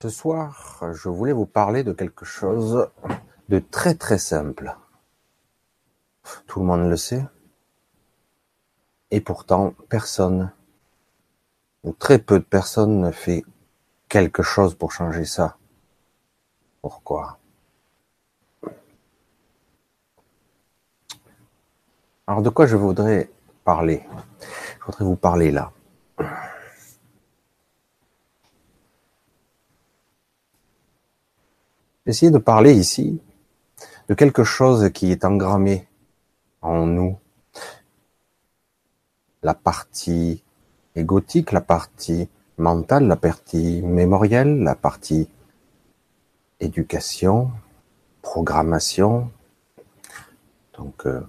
[0.00, 2.88] Ce soir, je voulais vous parler de quelque chose
[3.48, 4.76] de très très simple.
[6.46, 7.26] Tout le monde le sait.
[9.10, 10.52] Et pourtant, personne,
[11.82, 13.44] ou très peu de personnes ne fait
[14.08, 15.56] quelque chose pour changer ça.
[16.80, 17.40] Pourquoi?
[22.28, 23.32] Alors de quoi je voudrais
[23.64, 24.06] parler?
[24.78, 25.72] Je voudrais vous parler là.
[32.08, 33.20] Essayez de parler ici
[34.08, 35.86] de quelque chose qui est engrammé
[36.62, 37.18] en nous.
[39.42, 40.42] La partie
[40.96, 45.28] égotique, la partie mentale, la partie mémorielle, la partie
[46.60, 47.50] éducation,
[48.22, 49.30] programmation.
[50.78, 51.20] Donc, euh,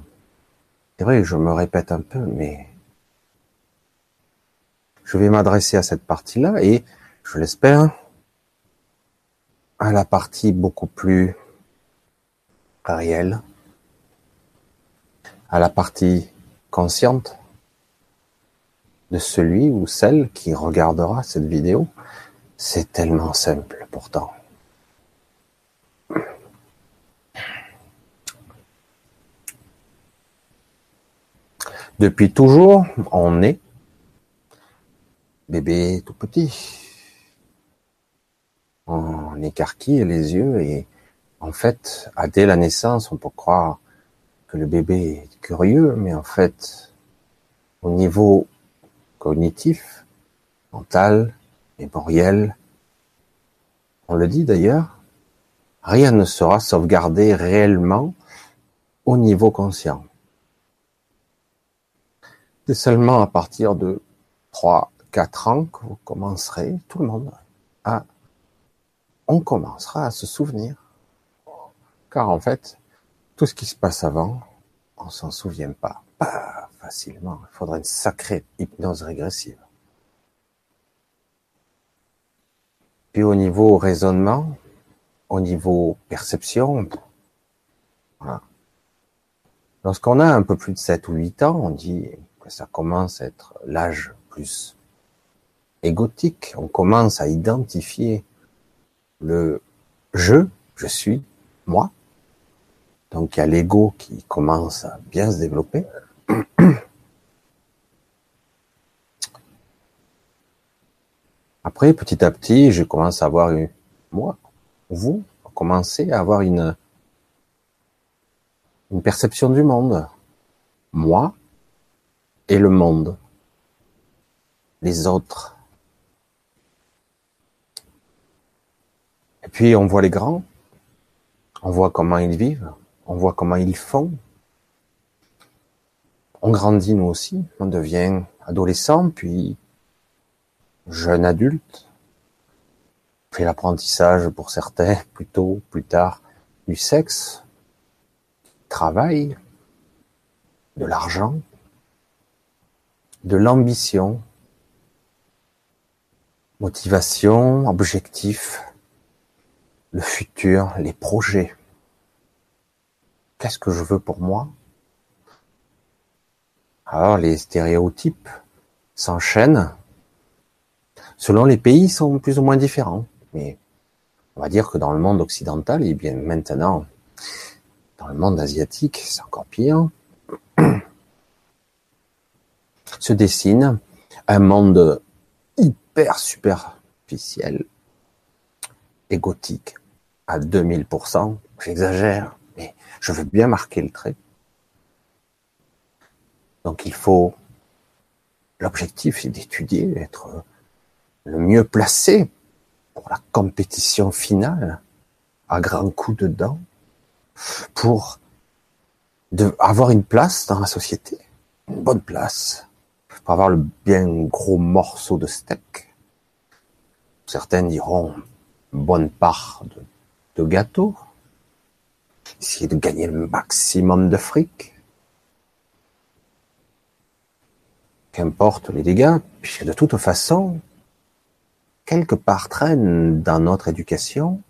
[0.97, 2.69] c'est vrai, je me répète un peu, mais
[5.03, 6.85] je vais m'adresser à cette partie-là et,
[7.25, 7.98] je l'espère,
[9.79, 11.35] à la partie beaucoup plus
[12.83, 13.41] réelle,
[15.49, 16.29] à la partie
[16.69, 17.37] consciente
[19.11, 21.87] de celui ou celle qui regardera cette vidéo.
[22.57, 24.33] C'est tellement simple pourtant.
[31.99, 33.59] Depuis toujours, on est
[35.49, 36.78] bébé tout petit,
[38.89, 40.87] on écarquille les yeux et
[41.39, 43.79] en fait, dès la naissance, on peut croire
[44.47, 46.91] que le bébé est curieux, mais en fait,
[47.81, 48.47] au niveau
[49.19, 50.05] cognitif,
[50.73, 51.33] mental,
[51.77, 52.57] mémoriel,
[54.07, 54.97] on le dit d'ailleurs,
[55.83, 58.13] rien ne sera sauvegardé réellement
[59.05, 60.03] au niveau conscient.
[62.67, 64.01] C'est seulement à partir de
[64.51, 67.31] 3, 4 ans que vous commencerez, tout le monde,
[67.83, 68.03] à
[69.29, 70.75] on commencera à se souvenir.
[72.11, 72.77] Car en fait,
[73.37, 74.41] tout ce qui se passe avant,
[74.97, 76.01] on s'en souvient pas.
[76.17, 77.39] Pas facilement.
[77.43, 79.59] Il faudrait une sacrée hypnose régressive.
[83.13, 84.57] Puis au niveau raisonnement,
[85.29, 86.89] au niveau perception.
[89.83, 92.09] Lorsqu'on a un peu plus de 7 ou 8 ans, on dit
[92.39, 94.75] que ça commence à être l'âge plus
[95.83, 96.53] égotique.
[96.57, 98.25] On commence à identifier
[99.21, 99.61] le
[100.13, 101.23] je, je suis,
[101.65, 101.91] moi.
[103.11, 105.85] Donc il y a l'ego qui commence à bien se développer.
[111.63, 113.69] Après, petit à petit, je commence à avoir une,
[114.11, 114.37] moi,
[114.89, 115.23] vous,
[115.59, 116.73] commencez à avoir une,
[118.91, 120.07] une perception du monde.
[120.93, 121.33] Moi
[122.47, 123.17] et le monde.
[124.81, 125.58] Les autres.
[129.49, 130.43] Et puis on voit les grands,
[131.63, 132.71] on voit comment ils vivent,
[133.07, 134.11] on voit comment ils font.
[136.43, 139.57] On grandit nous aussi, on devient adolescent, puis
[140.87, 141.87] jeune adulte.
[143.31, 146.21] Fait l'apprentissage pour certains, plus tôt, plus tard,
[146.67, 147.43] du sexe,
[148.69, 149.35] travail,
[150.77, 151.39] de l'argent,
[153.23, 154.21] de l'ambition,
[156.59, 158.63] motivation, objectif,
[159.91, 161.55] le futur, les projets.
[163.37, 164.47] Qu'est-ce que je veux pour moi?
[166.85, 168.29] Alors les stéréotypes
[168.95, 169.71] s'enchaînent.
[171.17, 173.05] Selon les pays, ils sont plus ou moins différents.
[173.33, 173.57] Mais
[174.35, 176.85] on va dire que dans le monde occidental, et bien maintenant,
[177.97, 179.89] dans le monde asiatique, c'est encore pire,
[182.99, 183.79] se dessine
[184.27, 185.01] un monde
[185.57, 187.65] hyper superficiel,
[189.09, 189.75] égotique,
[190.29, 194.15] à 2000%, j'exagère, mais je veux bien marquer le trait.
[196.63, 197.33] Donc il faut,
[198.59, 200.43] l'objectif c'est d'étudier, d'être
[201.25, 202.29] le mieux placé
[202.93, 204.81] pour la compétition finale,
[205.47, 206.59] à grands coups de dents,
[207.73, 208.19] pour
[209.31, 211.17] de, avoir une place dans la société,
[211.69, 212.67] une bonne place,
[213.07, 215.95] pour avoir le bien gros morceau de steak.
[217.25, 218.13] Certains diront
[218.71, 219.81] bonne part de
[220.39, 220.95] de gâteau,
[222.41, 224.73] essayer de gagner le maximum de fric.
[228.13, 230.59] Qu'importe les dégâts, puisque de toute façon,
[231.85, 234.41] quelque part traîne dans notre éducation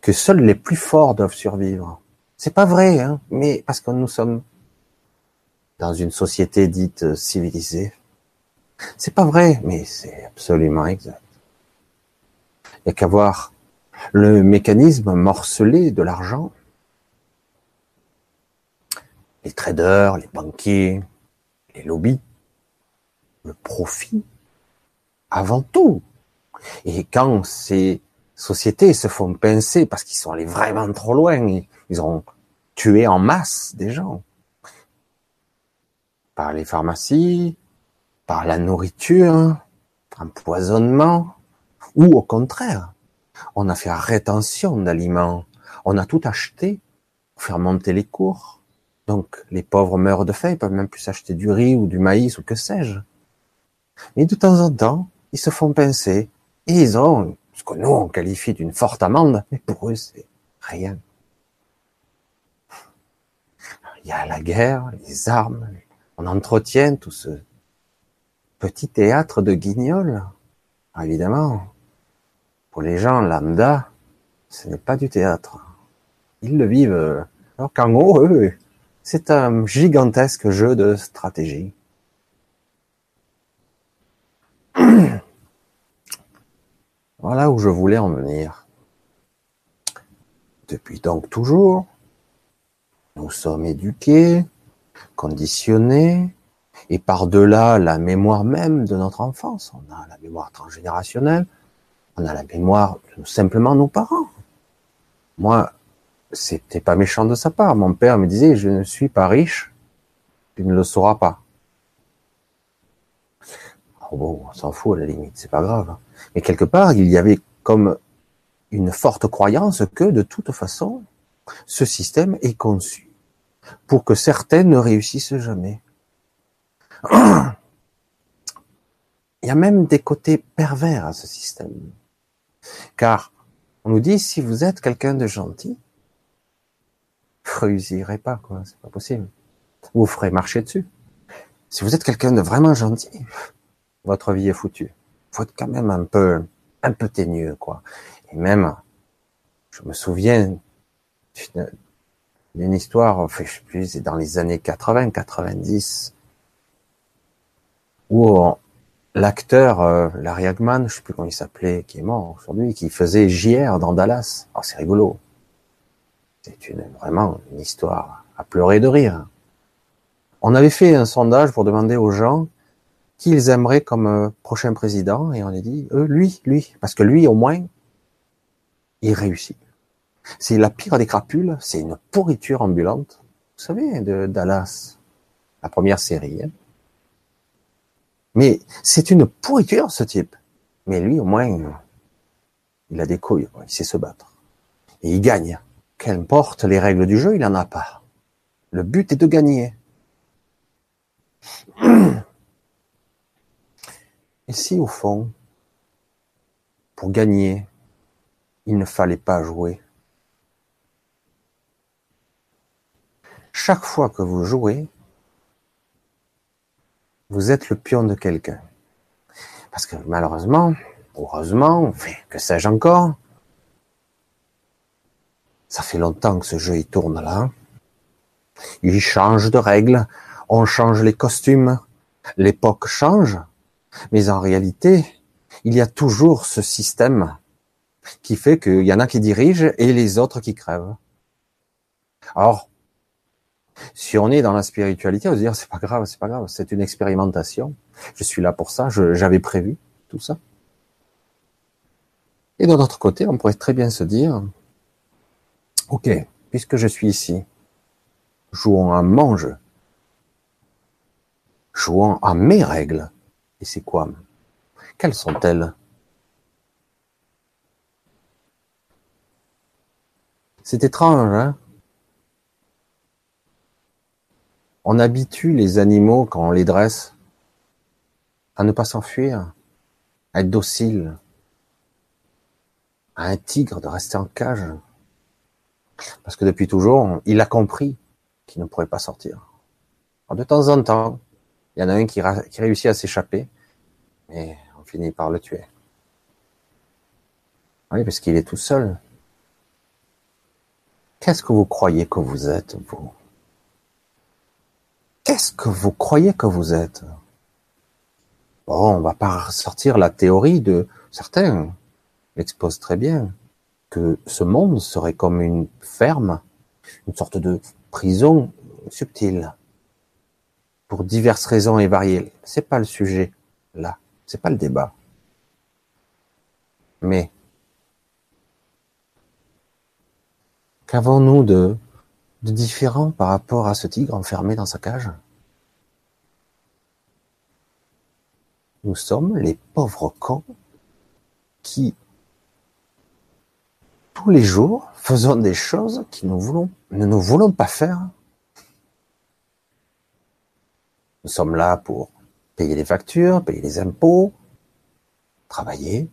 [0.00, 2.00] que seuls les plus forts doivent survivre.
[2.36, 4.42] C'est pas vrai, hein, mais parce que nous sommes
[5.78, 7.92] dans une société dite civilisée.
[8.96, 11.20] C'est pas vrai, mais c'est absolument exact.
[12.86, 13.59] Il n'y
[14.12, 16.52] le mécanisme morcelé de l'argent.
[19.44, 21.02] Les traders, les banquiers,
[21.74, 22.20] les lobbies,
[23.44, 24.24] le profit,
[25.30, 26.02] avant tout.
[26.84, 28.02] Et quand ces
[28.34, 32.22] sociétés se font pincer parce qu'ils sont allés vraiment trop loin, ils ont
[32.74, 34.22] tué en masse des gens,
[36.34, 37.56] par les pharmacies,
[38.26, 39.56] par la nourriture,
[40.18, 41.34] empoisonnement,
[41.94, 42.92] ou au contraire,
[43.54, 45.44] on a fait rétention d'aliments,
[45.84, 46.80] on a tout acheté
[47.34, 48.60] pour faire monter les cours.
[49.06, 51.98] Donc les pauvres meurent de faim, ils peuvent même plus acheter du riz ou du
[51.98, 53.00] maïs ou que sais-je.
[54.16, 56.28] Mais de temps en temps, ils se font pincer
[56.66, 60.26] et ils ont ce que nous on qualifie d'une forte amende, mais pour eux c'est
[60.60, 60.98] rien.
[64.04, 65.68] Il y a la guerre, les armes,
[66.16, 67.40] on entretient tout ce
[68.58, 70.22] petit théâtre de guignols.
[70.94, 71.66] Ah, évidemment,
[72.70, 73.88] pour les gens lambda,
[74.48, 75.58] ce n'est pas du théâtre.
[76.42, 77.26] Ils le vivent.
[77.58, 78.52] Alors qu'en haut, eux,
[79.02, 81.72] c'est un gigantesque jeu de stratégie.
[87.18, 88.66] Voilà où je voulais en venir.
[90.68, 91.86] Depuis donc toujours,
[93.16, 94.46] nous sommes éduqués,
[95.16, 96.34] conditionnés,
[96.88, 101.46] et par-delà la mémoire même de notre enfance, on a la mémoire transgénérationnelle,
[102.20, 104.28] on a la mémoire de simplement nos parents.
[105.38, 105.72] Moi,
[106.32, 107.74] c'était pas méchant de sa part.
[107.74, 109.72] Mon père me disait, je ne suis pas riche,
[110.54, 111.40] tu ne le sauras pas.
[114.12, 115.96] Oh on s'en fout à la limite, c'est pas grave.
[116.34, 117.96] Mais quelque part, il y avait comme
[118.70, 121.02] une forte croyance que de toute façon,
[121.66, 123.08] ce système est conçu
[123.86, 125.80] pour que certains ne réussissent jamais.
[129.42, 131.72] Il y a même des côtés pervers à ce système.
[132.96, 133.32] Car
[133.84, 135.78] on nous dit, si vous êtes quelqu'un de gentil,
[137.44, 138.62] vous réussirez pas, quoi.
[138.64, 139.28] C'est pas possible.
[139.94, 140.86] Vous ferez marcher dessus.
[141.68, 143.24] Si vous êtes quelqu'un de vraiment gentil,
[144.04, 144.92] votre vie est foutue.
[145.32, 146.44] Faut être quand même un peu,
[146.82, 147.82] un peu teigneux, quoi.
[148.32, 148.74] Et même,
[149.70, 150.58] je me souviens
[152.54, 156.14] d'une histoire, enfin, je sais plus, c'est dans les années 80, 90,
[158.10, 158.54] où
[159.14, 162.90] l'acteur euh, Larry Hagman, je sais plus comment il s'appelait, qui est mort aujourd'hui, qui
[162.90, 164.46] faisait JR dans Dallas.
[164.54, 165.18] Alors c'est rigolo.
[166.42, 169.26] C'est une, vraiment une histoire à pleurer de rire.
[170.42, 172.48] On avait fait un sondage pour demander aux gens
[173.18, 176.94] qui ils aimeraient comme euh, prochain président, et on a dit, eux, lui, lui, parce
[176.94, 177.62] que lui, au moins,
[179.02, 179.58] il réussit.
[180.38, 183.20] C'est la pire des crapules, c'est une pourriture ambulante.
[183.58, 184.96] Vous savez, de Dallas,
[185.62, 186.42] la première série.
[186.42, 186.48] Hein.
[188.34, 190.36] Mais c'est une pourriture, ce type.
[190.86, 191.76] Mais lui, au moins,
[192.90, 194.36] il a des couilles, il sait se battre.
[195.02, 195.58] Et il gagne.
[195.98, 198.02] Qu'importe les règles du jeu, il n'en a pas.
[198.70, 199.74] Le but est de gagner.
[204.48, 205.30] Et si, au fond,
[206.96, 207.66] pour gagner,
[208.66, 209.80] il ne fallait pas jouer?
[213.52, 214.88] Chaque fois que vous jouez,
[217.30, 218.60] vous êtes le pion de quelqu'un.
[219.70, 220.74] Parce que malheureusement,
[221.16, 221.92] heureusement,
[222.28, 223.14] que sais-je encore,
[225.68, 227.50] ça fait longtemps que ce jeu il tourne là.
[228.82, 230.06] Il change de règles,
[230.48, 231.78] on change les costumes,
[232.36, 233.38] l'époque change,
[234.10, 235.06] mais en réalité,
[235.62, 237.36] il y a toujours ce système
[238.22, 240.96] qui fait qu'il y en a qui dirigent et les autres qui crèvent.
[242.34, 242.69] Alors,
[243.94, 246.46] si on est dans la spiritualité, on se dire c'est pas grave, c'est pas grave,
[246.48, 247.74] c'est une expérimentation.
[248.14, 249.76] Je suis là pour ça, j'avais prévu
[250.08, 250.38] tout ça.
[252.58, 254.42] Et d'un autre côté, on pourrait très bien se dire,
[255.88, 256.10] ok,
[256.50, 257.44] puisque je suis ici,
[258.52, 259.56] jouons à mon jeu,
[261.72, 263.10] jouons à mes règles.
[263.60, 264.08] Et c'est quoi?
[264.98, 265.72] Quelles sont-elles?
[270.62, 271.56] C'est étrange, hein?
[274.92, 277.14] On habitue les animaux quand on les dresse
[278.56, 279.52] à ne pas s'enfuir,
[280.34, 281.16] à être docile,
[283.14, 284.64] à un tigre de rester en cage.
[286.24, 287.96] Parce que depuis toujours, il a compris
[288.46, 289.46] qu'il ne pourrait pas sortir.
[290.28, 291.20] de temps en temps,
[291.76, 292.20] il y en a un qui,
[292.50, 293.46] qui réussit à s'échapper,
[294.28, 295.64] mais on finit par le tuer.
[297.92, 298.98] Oui, parce qu'il est tout seul.
[301.20, 303.12] Qu'est-ce que vous croyez que vous êtes, vous?
[305.30, 307.04] Qu'est-ce que vous croyez que vous êtes?
[308.66, 311.72] Bon, on va pas sortir la théorie de certains,
[312.34, 313.32] l'expose très bien,
[313.90, 316.40] que ce monde serait comme une ferme,
[317.06, 317.60] une sorte de
[317.92, 318.52] prison
[318.88, 319.54] subtile,
[320.88, 322.32] pour diverses raisons et variées.
[322.42, 323.32] C'est pas le sujet,
[323.74, 323.98] là.
[324.26, 324.94] C'est pas le débat.
[327.02, 327.30] Mais,
[330.88, 331.76] qu'avons-nous de,
[332.42, 335.10] de différent par rapport à ce tigre enfermé dans sa cage?
[338.84, 340.42] Nous sommes les pauvres cons
[341.62, 341.94] qui,
[344.14, 348.08] tous les jours, faisons des choses qui nous voulons, ne nous voulons pas faire.
[351.24, 352.10] Nous sommes là pour
[352.56, 354.32] payer les factures, payer les impôts,
[355.48, 356.08] travailler,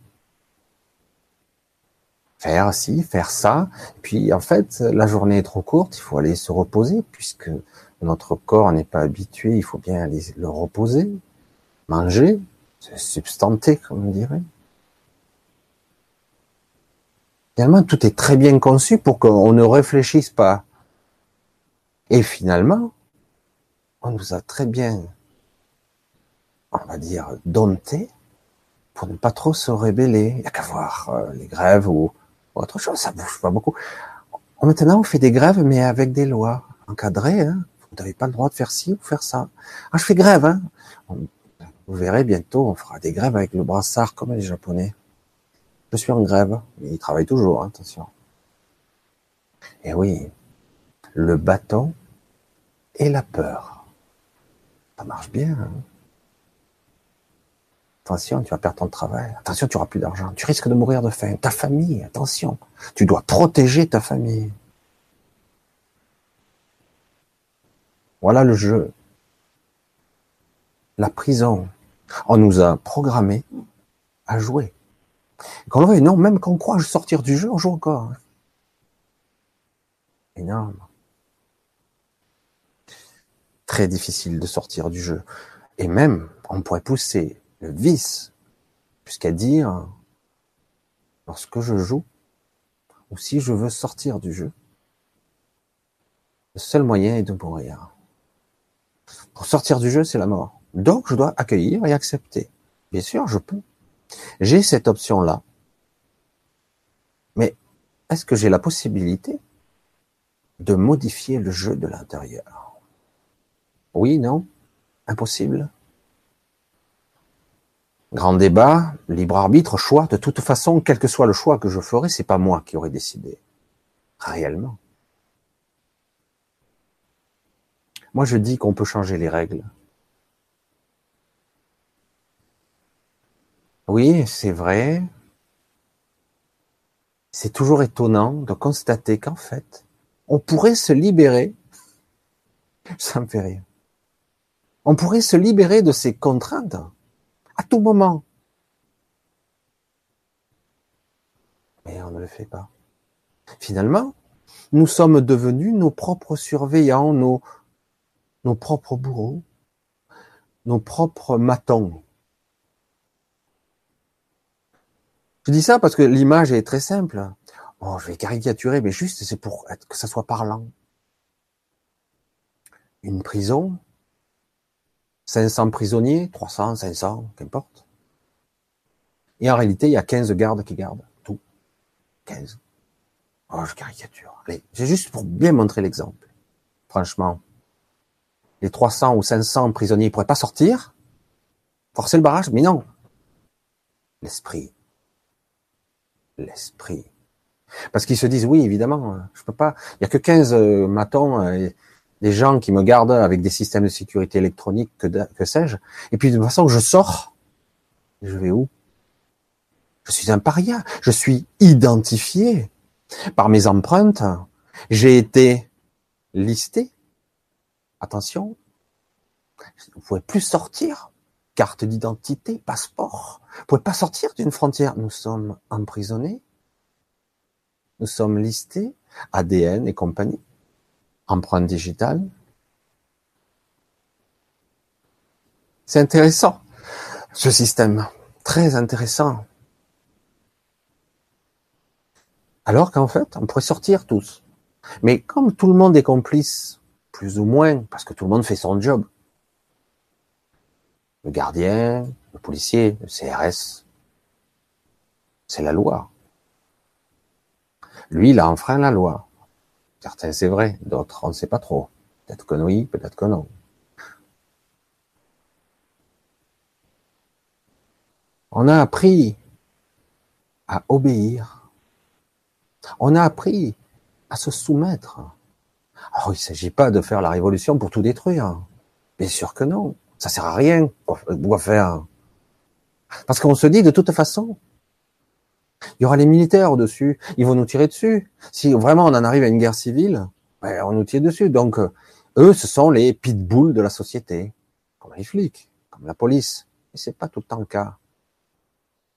[2.38, 3.68] faire ci, faire ça.
[4.02, 7.50] puis en fait, la journée est trop courte, il faut aller se reposer puisque
[8.02, 11.10] notre corps n'est pas habitué, il faut bien aller le reposer,
[11.88, 12.38] manger,
[12.80, 14.42] se substanter, comme on dirait.
[17.56, 20.64] Finalement, tout est très bien conçu pour qu'on ne réfléchisse pas.
[22.08, 22.92] Et finalement,
[24.00, 25.02] on nous a très bien,
[26.70, 28.08] on va dire, dompté
[28.94, 30.34] pour ne pas trop se rébeller.
[30.36, 32.12] Il n'y a qu'à voir euh, les grèves ou,
[32.62, 33.74] autre chose, ça bouge pas beaucoup.
[34.62, 37.42] Maintenant, on fait des grèves, mais avec des lois encadrées.
[37.42, 37.64] Hein.
[37.90, 39.48] Vous n'avez pas le droit de faire ci ou faire ça.
[39.92, 40.44] Ah, je fais grève.
[40.44, 40.60] Hein.
[41.08, 44.94] Vous verrez bientôt, on fera des grèves avec le brassard comme les Japonais.
[45.90, 48.06] Je suis en grève, mais ils travaillent toujours, hein, attention.
[49.84, 50.28] Et oui,
[51.14, 51.94] le bâton
[52.94, 53.86] et la peur.
[54.98, 55.52] Ça marche bien.
[55.52, 55.70] Hein.
[58.08, 59.36] Attention, tu vas perdre ton travail.
[59.38, 60.32] Attention, tu auras plus d'argent.
[60.34, 61.36] Tu risques de mourir de faim.
[61.36, 62.58] Ta famille, attention.
[62.94, 64.50] Tu dois protéger ta famille.
[68.22, 68.92] Voilà le jeu.
[70.96, 71.68] La prison.
[72.26, 73.44] On nous a programmé
[74.26, 74.72] à jouer.
[75.68, 78.12] Quand on veut, non, même quand on croit sortir du jeu, on joue encore.
[80.34, 80.78] Énorme.
[83.66, 85.22] Très difficile de sortir du jeu.
[85.76, 88.32] Et même, on pourrait pousser le vice
[89.04, 89.88] jusqu'à dire,
[91.26, 92.04] lorsque je joue,
[93.10, 94.52] ou si je veux sortir du jeu,
[96.54, 97.94] le seul moyen est de mourir.
[99.34, 100.60] Pour sortir du jeu, c'est la mort.
[100.74, 102.50] Donc, je dois accueillir et accepter.
[102.92, 103.60] Bien sûr, je peux.
[104.40, 105.42] J'ai cette option-là.
[107.36, 107.56] Mais
[108.10, 109.40] est-ce que j'ai la possibilité
[110.58, 112.72] de modifier le jeu de l'intérieur?
[113.94, 114.46] Oui, non?
[115.06, 115.70] Impossible?
[118.12, 120.06] Grand débat, libre arbitre, choix.
[120.06, 122.76] De toute façon, quel que soit le choix que je ferai, c'est pas moi qui
[122.76, 123.38] aurai décidé.
[124.18, 124.78] Réellement.
[128.14, 129.62] Moi, je dis qu'on peut changer les règles.
[133.88, 135.02] Oui, c'est vrai.
[137.30, 139.84] C'est toujours étonnant de constater qu'en fait,
[140.28, 141.54] on pourrait se libérer.
[142.98, 143.62] Ça me fait rire.
[144.86, 146.76] On pourrait se libérer de ces contraintes
[147.58, 148.24] à tout moment.
[151.84, 152.70] Mais on ne le fait pas.
[153.60, 154.14] Finalement,
[154.72, 157.42] nous sommes devenus nos propres surveillants, nos,
[158.54, 159.42] propres bourreaux,
[160.64, 162.02] nos propres matons.
[165.46, 167.30] Je dis ça parce que l'image est très simple.
[167.80, 170.66] Bon, je vais caricaturer, mais juste c'est pour que ça soit parlant.
[173.02, 173.78] Une prison,
[175.28, 177.84] 500 prisonniers, 300, 500, qu'importe.
[179.40, 181.38] Et en réalité, il y a 15 gardes qui gardent tout.
[182.24, 182.58] 15.
[183.50, 184.42] Oh, je caricature.
[184.46, 186.28] Allez, c'est juste pour bien montrer l'exemple.
[186.88, 187.42] Franchement,
[188.62, 190.94] les 300 ou 500 prisonniers ne pourraient pas sortir,
[191.94, 192.82] forcer le barrage, mais non.
[194.22, 194.72] L'esprit,
[196.38, 197.04] l'esprit.
[197.92, 200.86] Parce qu'ils se disent, oui, évidemment, je peux pas, il y a que 15 euh,
[200.88, 201.68] matons, euh,
[202.20, 205.76] des gens qui me gardent avec des systèmes de sécurité électronique, que, sais-je.
[206.12, 207.34] Et puis, de toute façon, je sors.
[208.22, 208.68] Je vais où?
[210.04, 210.82] Je suis un paria.
[211.02, 212.70] Je suis identifié
[213.36, 214.22] par mes empreintes.
[214.90, 215.70] J'ai été
[216.34, 216.90] listé.
[218.00, 218.56] Attention.
[219.94, 221.10] Vous pouvez plus sortir
[221.54, 223.40] carte d'identité, passeport.
[223.58, 224.96] Vous pouvez pas sortir d'une frontière.
[224.96, 226.40] Nous sommes emprisonnés.
[228.00, 228.94] Nous sommes listés,
[229.32, 230.40] ADN et compagnie,
[231.28, 232.22] empreinte digitale.
[235.86, 236.60] C'est intéressant,
[237.32, 238.06] ce système.
[238.44, 239.44] Très intéressant.
[242.64, 244.42] Alors qu'en fait, on pourrait sortir tous.
[245.02, 246.80] Mais comme tout le monde est complice,
[247.12, 249.06] plus ou moins, parce que tout le monde fait son job,
[251.24, 253.84] le gardien, le policier, le CRS.
[255.46, 256.10] C'est la loi.
[258.10, 259.27] Lui, il a enfreint la loi.
[260.00, 260.78] Certains, c'est vrai.
[260.82, 261.88] D'autres, on ne sait pas trop.
[262.26, 263.48] Peut-être que oui, peut-être que non.
[268.50, 269.36] On a appris
[270.66, 271.70] à obéir.
[273.00, 273.74] On a appris
[274.30, 275.20] à se soumettre.
[276.12, 278.60] Alors, il ne s'agit pas de faire la révolution pour tout détruire.
[279.18, 279.96] Bien sûr que non.
[280.18, 280.88] Ça sert à rien.
[281.06, 282.04] Pourquoi faire
[283.26, 284.56] Parce qu'on se dit de toute façon,
[285.98, 287.18] il y aura les militaires au-dessus.
[287.36, 288.30] Ils vont nous tirer dessus.
[288.52, 290.26] Si vraiment on en arrive à une guerre civile,
[290.60, 291.50] ben, on nous tire dessus.
[291.50, 291.92] Donc, euh,
[292.36, 294.52] eux, ce sont les pitbulls de la société.
[294.98, 296.66] Comme les flics, comme la police.
[296.92, 297.96] Mais c'est pas tout le temps le cas.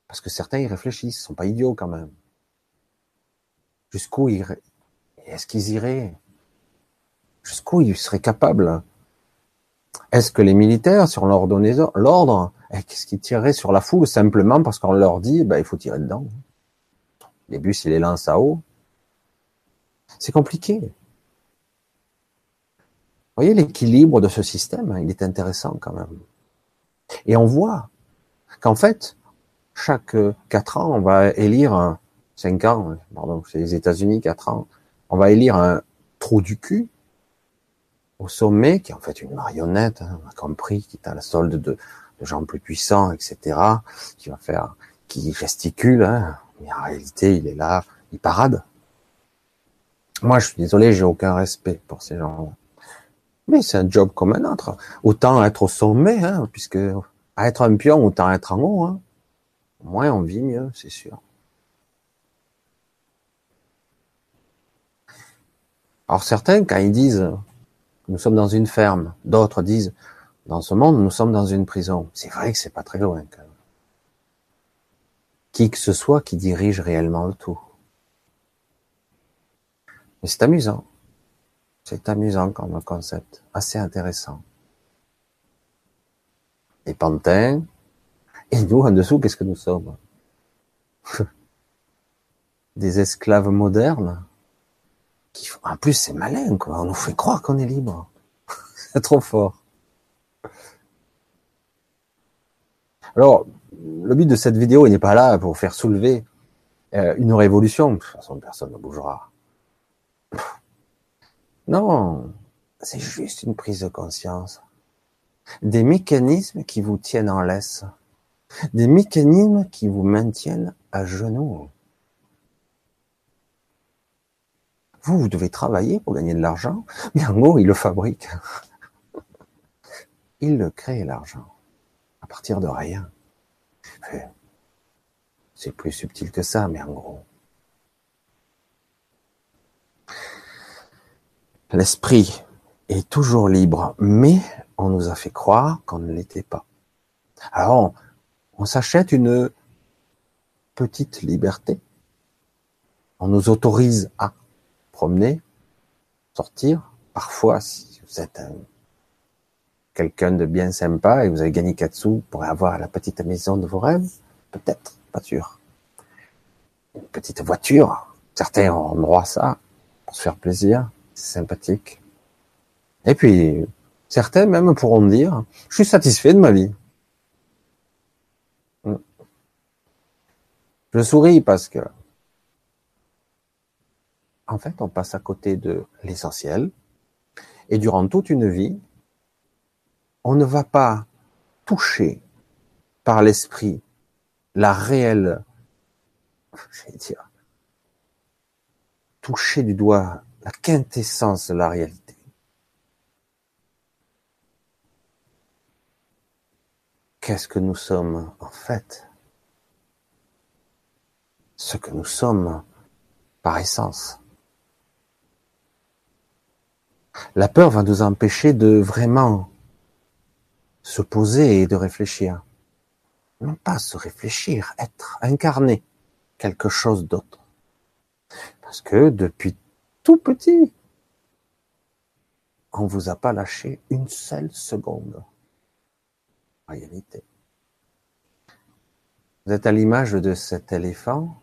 [0.06, 2.10] Parce que certains y réfléchissent, ils sont pas idiots quand même.
[3.90, 4.44] Jusqu'où ils...
[5.26, 6.18] est-ce qu'ils iraient?
[7.42, 8.82] Jusqu'où ils seraient capables?
[10.12, 13.80] Est-ce que les militaires, si on leur donnait l'ordre, eh, qu'est-ce qu'ils tireraient sur la
[13.80, 16.26] foule simplement parce qu'on leur dit, ben, il faut tirer dedans?
[17.52, 18.60] Les bus, ils les lancent à eau.
[20.18, 20.80] C'est compliqué.
[20.80, 20.90] Vous
[23.36, 26.18] voyez l'équilibre de ce système, il est intéressant quand même.
[27.26, 27.90] Et on voit
[28.60, 29.16] qu'en fait,
[29.74, 30.16] chaque
[30.48, 31.98] quatre ans, on va élire un,
[32.36, 34.66] cinq ans, pardon, c'est les États-Unis, quatre ans,
[35.10, 35.82] on va élire un
[36.18, 36.88] trou du cul
[38.18, 41.14] au sommet, qui est en fait une marionnette, hein, on a compris, qui est à
[41.14, 41.76] la solde de,
[42.20, 43.58] gens plus puissants, etc.,
[44.16, 44.76] qui va faire,
[45.08, 48.62] qui gesticule, hein, mais en réalité, il est là, il parade.
[50.22, 52.52] Moi, je suis désolé, j'ai aucun respect pour ces gens-là.
[53.48, 54.76] Mais c'est un job comme un autre.
[55.02, 56.78] Autant être au sommet, hein, puisque
[57.36, 58.84] à être un pion, autant être en haut.
[58.84, 59.00] Hein.
[59.82, 61.20] Moins on vit mieux, c'est sûr.
[66.08, 67.30] Alors certains, quand ils disent
[68.08, 69.94] nous sommes dans une ferme, d'autres disent
[70.46, 72.10] dans ce monde nous sommes dans une prison.
[72.14, 73.24] C'est vrai que c'est pas très loin.
[73.30, 73.41] Quand.
[75.52, 77.60] Qui que ce soit qui dirige réellement le tout.
[80.22, 80.84] Mais c'est amusant.
[81.84, 84.42] C'est amusant comme concept, assez intéressant.
[86.86, 87.62] Les pantins,
[88.52, 89.96] et nous, en dessous, qu'est-ce que nous sommes
[92.76, 94.24] Des esclaves modernes
[95.32, 96.80] qui, En plus, c'est malin, quoi.
[96.82, 98.10] On nous fait croire qu'on est libre.
[98.76, 99.61] c'est trop fort.
[103.16, 103.46] Alors,
[104.04, 106.24] le but de cette vidéo, n'est pas là pour faire soulever
[106.94, 107.92] euh, une révolution.
[107.92, 109.30] De toute façon, personne ne bougera.
[111.68, 112.32] Non,
[112.80, 114.62] c'est juste une prise de conscience.
[115.62, 117.84] Des mécanismes qui vous tiennent en laisse
[118.74, 121.68] des mécanismes qui vous maintiennent à genoux.
[125.02, 128.28] Vous, vous devez travailler pour gagner de l'argent, mais en gros, il le fabrique.
[130.44, 131.46] Il le crée, l'argent,
[132.32, 133.10] partir de rien.
[135.54, 137.20] C'est plus subtil que ça, mais en gros.
[141.72, 142.42] L'esprit
[142.88, 144.40] est toujours libre, mais
[144.78, 146.64] on nous a fait croire qu'on ne l'était pas.
[147.52, 147.92] Alors,
[148.54, 149.50] on s'achète une
[150.74, 151.80] petite liberté.
[153.18, 154.32] On nous autorise à
[154.90, 155.42] promener,
[156.32, 156.92] sortir.
[157.12, 158.40] Parfois, si vous êtes
[159.94, 163.56] quelqu'un de bien sympa et vous avez gagné quatre sous pour avoir la petite maison
[163.56, 164.08] de vos rêves,
[164.50, 165.58] peut-être, pas sûr.
[166.94, 169.58] Une petite voiture, certains ont droit ça
[170.06, 172.00] pour se faire plaisir, c'est sympathique.
[173.04, 173.66] Et puis,
[174.08, 176.72] certains même pourront dire, je suis satisfait de ma vie.
[180.94, 181.78] Je souris parce que,
[184.46, 186.70] en fait, on passe à côté de l'essentiel.
[187.70, 188.78] Et durant toute une vie,
[190.24, 191.06] on ne va pas
[191.64, 192.22] toucher
[193.04, 193.82] par l'esprit
[194.54, 195.44] la réelle,
[199.20, 202.16] toucher du doigt la quintessence de la réalité.
[207.20, 209.08] Qu'est-ce que nous sommes en fait?
[211.56, 212.64] Ce que nous sommes
[213.42, 214.18] par essence.
[217.36, 219.51] La peur va nous empêcher de vraiment
[220.82, 222.44] se poser et de réfléchir.
[223.40, 225.82] Non pas se réfléchir, être, incarner
[226.38, 227.40] quelque chose d'autre.
[228.60, 229.56] Parce que depuis
[230.02, 230.72] tout petit,
[232.72, 235.22] on vous a pas lâché une seule seconde.
[236.68, 237.22] En réalité.
[239.44, 241.42] Vous êtes à l'image de cet éléphant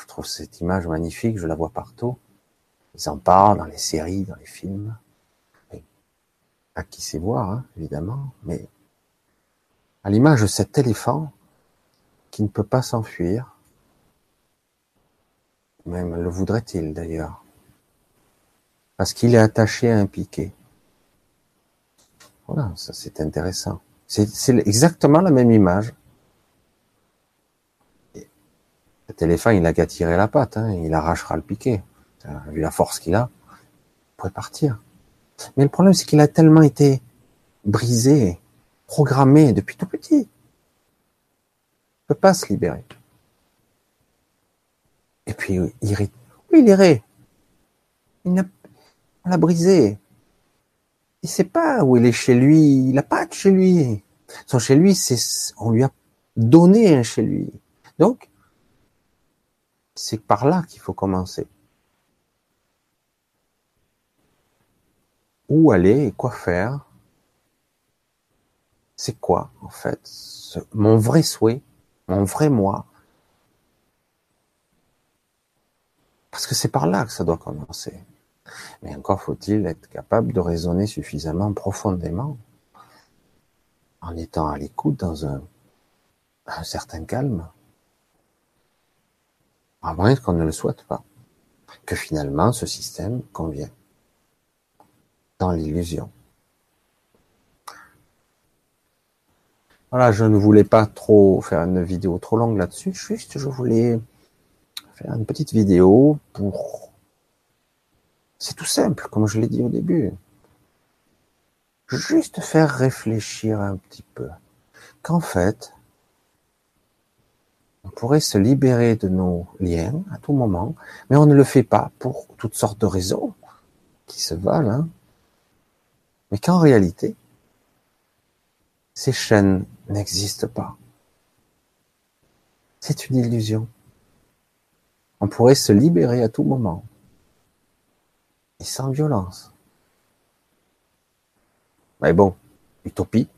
[0.00, 2.18] je trouve cette image magnifique, je la vois partout.
[2.94, 4.96] Ils en parlent dans les séries, dans les films.
[6.78, 8.68] À qui sait voir, hein, évidemment, mais
[10.04, 11.32] à l'image de cet éléphant
[12.30, 13.56] qui ne peut pas s'enfuir,
[15.86, 17.42] Même le voudrait-il d'ailleurs.
[18.96, 20.52] Parce qu'il est attaché à un piquet.
[22.46, 23.80] Voilà, ça c'est intéressant.
[24.06, 25.92] C'est exactement la même image.
[28.14, 31.82] Le téléphone, il a qu'à tirer la patte, hein, il arrachera le piquet.
[32.48, 34.78] Vu la force qu'il a, il pourrait partir.
[35.56, 37.00] Mais le problème, c'est qu'il a tellement été
[37.64, 38.38] brisé,
[38.86, 40.14] programmé depuis tout petit.
[40.14, 42.84] Il ne peut pas se libérer.
[45.26, 46.10] Et puis, il irait.
[46.52, 47.02] Oui, il irait.
[48.24, 48.32] Il
[49.24, 49.98] on l'a brisé.
[51.22, 52.60] Il sait pas où il est chez lui.
[52.60, 54.02] Il n'a pas de chez lui.
[54.46, 55.18] Son chez lui, c'est,
[55.58, 55.90] on lui a
[56.36, 57.50] donné un chez lui.
[57.98, 58.28] Donc,
[59.94, 61.46] c'est par là qu'il faut commencer.
[65.48, 66.84] Où aller et quoi faire.
[68.96, 70.00] C'est quoi, en fait,
[70.74, 71.62] mon vrai souhait,
[72.08, 72.86] mon vrai moi.
[76.30, 77.94] Parce que c'est par là que ça doit commencer.
[78.82, 82.36] Mais encore faut-il être capable de raisonner suffisamment profondément,
[84.00, 85.42] en étant à l'écoute dans un,
[86.46, 87.48] un certain calme,
[89.82, 91.02] à moins qu'on ne le souhaite pas,
[91.86, 93.70] que finalement ce système convient
[95.38, 96.10] dans l'illusion.
[99.90, 103.98] Voilà, je ne voulais pas trop faire une vidéo trop longue là-dessus, juste je voulais
[104.94, 106.88] faire une petite vidéo pour
[108.38, 110.12] c'est tout simple, comme je l'ai dit au début.
[111.88, 114.28] Juste faire réfléchir un petit peu
[115.02, 115.72] qu'en fait,
[117.82, 120.74] on pourrait se libérer de nos liens à tout moment,
[121.10, 123.34] mais on ne le fait pas pour toutes sortes de raisons
[124.06, 124.88] qui se valent, hein.
[126.30, 127.16] Mais qu'en réalité,
[128.94, 130.76] ces chaînes n'existent pas.
[132.80, 133.68] C'est une illusion.
[135.20, 136.84] On pourrait se libérer à tout moment
[138.60, 139.52] et sans violence.
[142.00, 142.34] Mais bon,
[142.84, 143.28] utopie.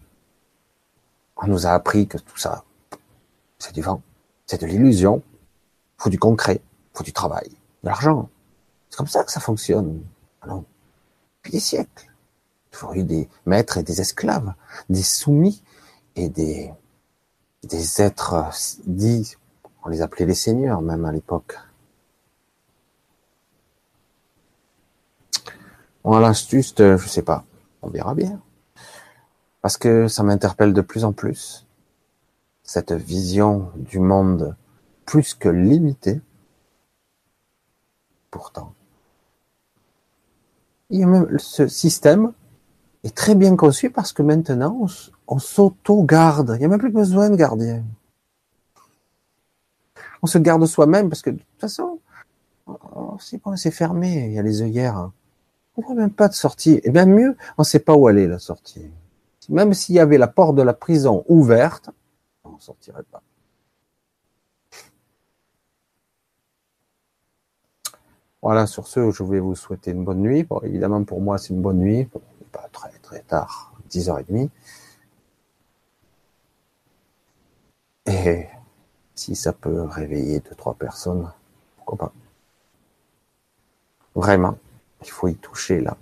[1.37, 2.64] On nous a appris que tout ça,
[3.59, 4.03] c'est du vent,
[4.46, 5.22] c'est de l'illusion.
[5.96, 6.61] Faut du concret,
[6.92, 8.29] faut du travail, de l'argent.
[8.88, 10.03] C'est comme ça que ça fonctionne.
[10.42, 10.64] Alors,
[11.38, 12.10] depuis des siècles.
[12.72, 14.54] Il faut eu des maîtres et des esclaves,
[14.88, 15.62] des soumis
[16.16, 16.72] et des,
[17.64, 18.50] des êtres
[18.87, 19.37] dits,
[19.85, 21.56] on les appelait les seigneurs même à l'époque.
[26.50, 27.44] Juste, euh, je sais pas.
[27.83, 28.40] On verra bien.
[29.62, 31.66] Parce que ça m'interpelle de plus en plus.
[32.62, 34.56] Cette vision du monde
[35.06, 36.20] plus que limitée.
[38.30, 38.74] Pourtant.
[40.88, 42.33] Il y a même, ce système
[43.05, 44.87] est très bien conçu parce que maintenant,
[45.27, 46.53] on, s'auto-garde.
[46.57, 47.85] Il n'y a même plus besoin de gardien.
[50.23, 51.99] On se garde soi-même parce que de toute façon,
[53.19, 54.27] c'est bon, c'est fermé.
[54.27, 55.11] Il y a les œillères.
[55.77, 56.75] On voit même pas de sortie.
[56.75, 58.91] Et eh bien mieux, on ne sait pas où aller la sortie.
[59.49, 61.91] Même s'il y avait la porte de la prison ouverte,
[62.45, 63.23] on ne sortirait pas.
[68.43, 70.45] Voilà, sur ce, je vais vous souhaiter une bonne nuit.
[70.45, 72.09] Bon, évidemment, pour moi, c'est une bonne nuit.
[72.53, 74.51] Pas très, très tard, 10h30.
[78.07, 78.47] Et
[79.15, 81.31] si ça peut réveiller deux, trois personnes,
[81.77, 82.13] pourquoi pas.
[84.15, 84.59] Vraiment.
[85.03, 85.97] Il faut y toucher là.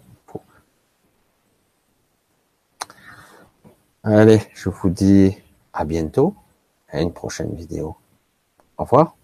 [4.10, 5.36] Allez, je vous dis
[5.74, 6.34] à bientôt,
[6.88, 7.94] à une prochaine vidéo.
[8.78, 9.17] Au revoir.